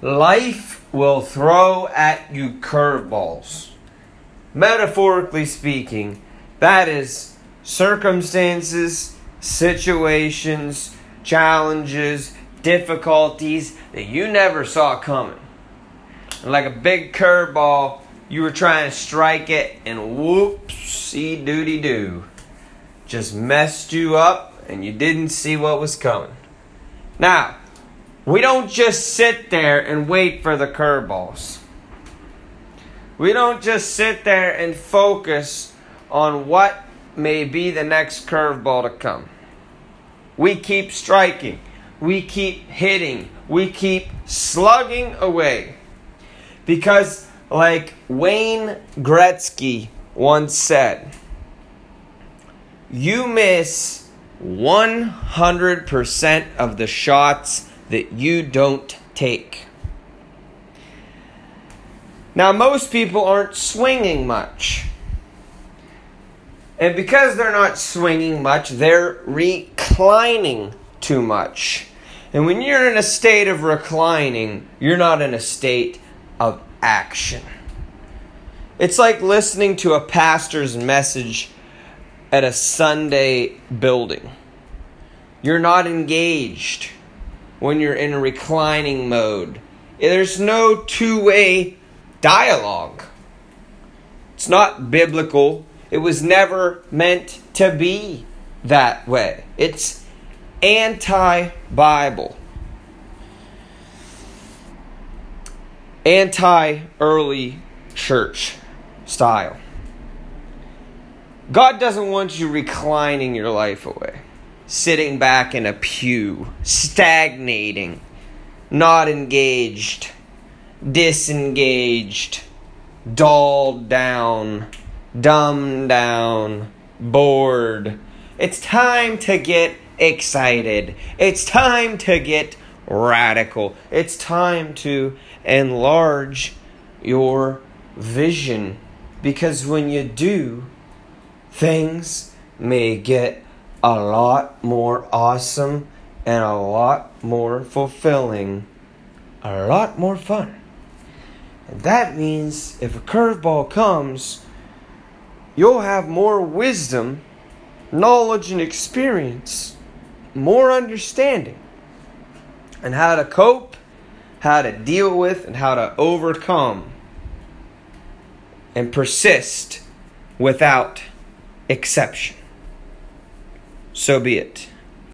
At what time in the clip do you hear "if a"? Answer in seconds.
152.82-152.98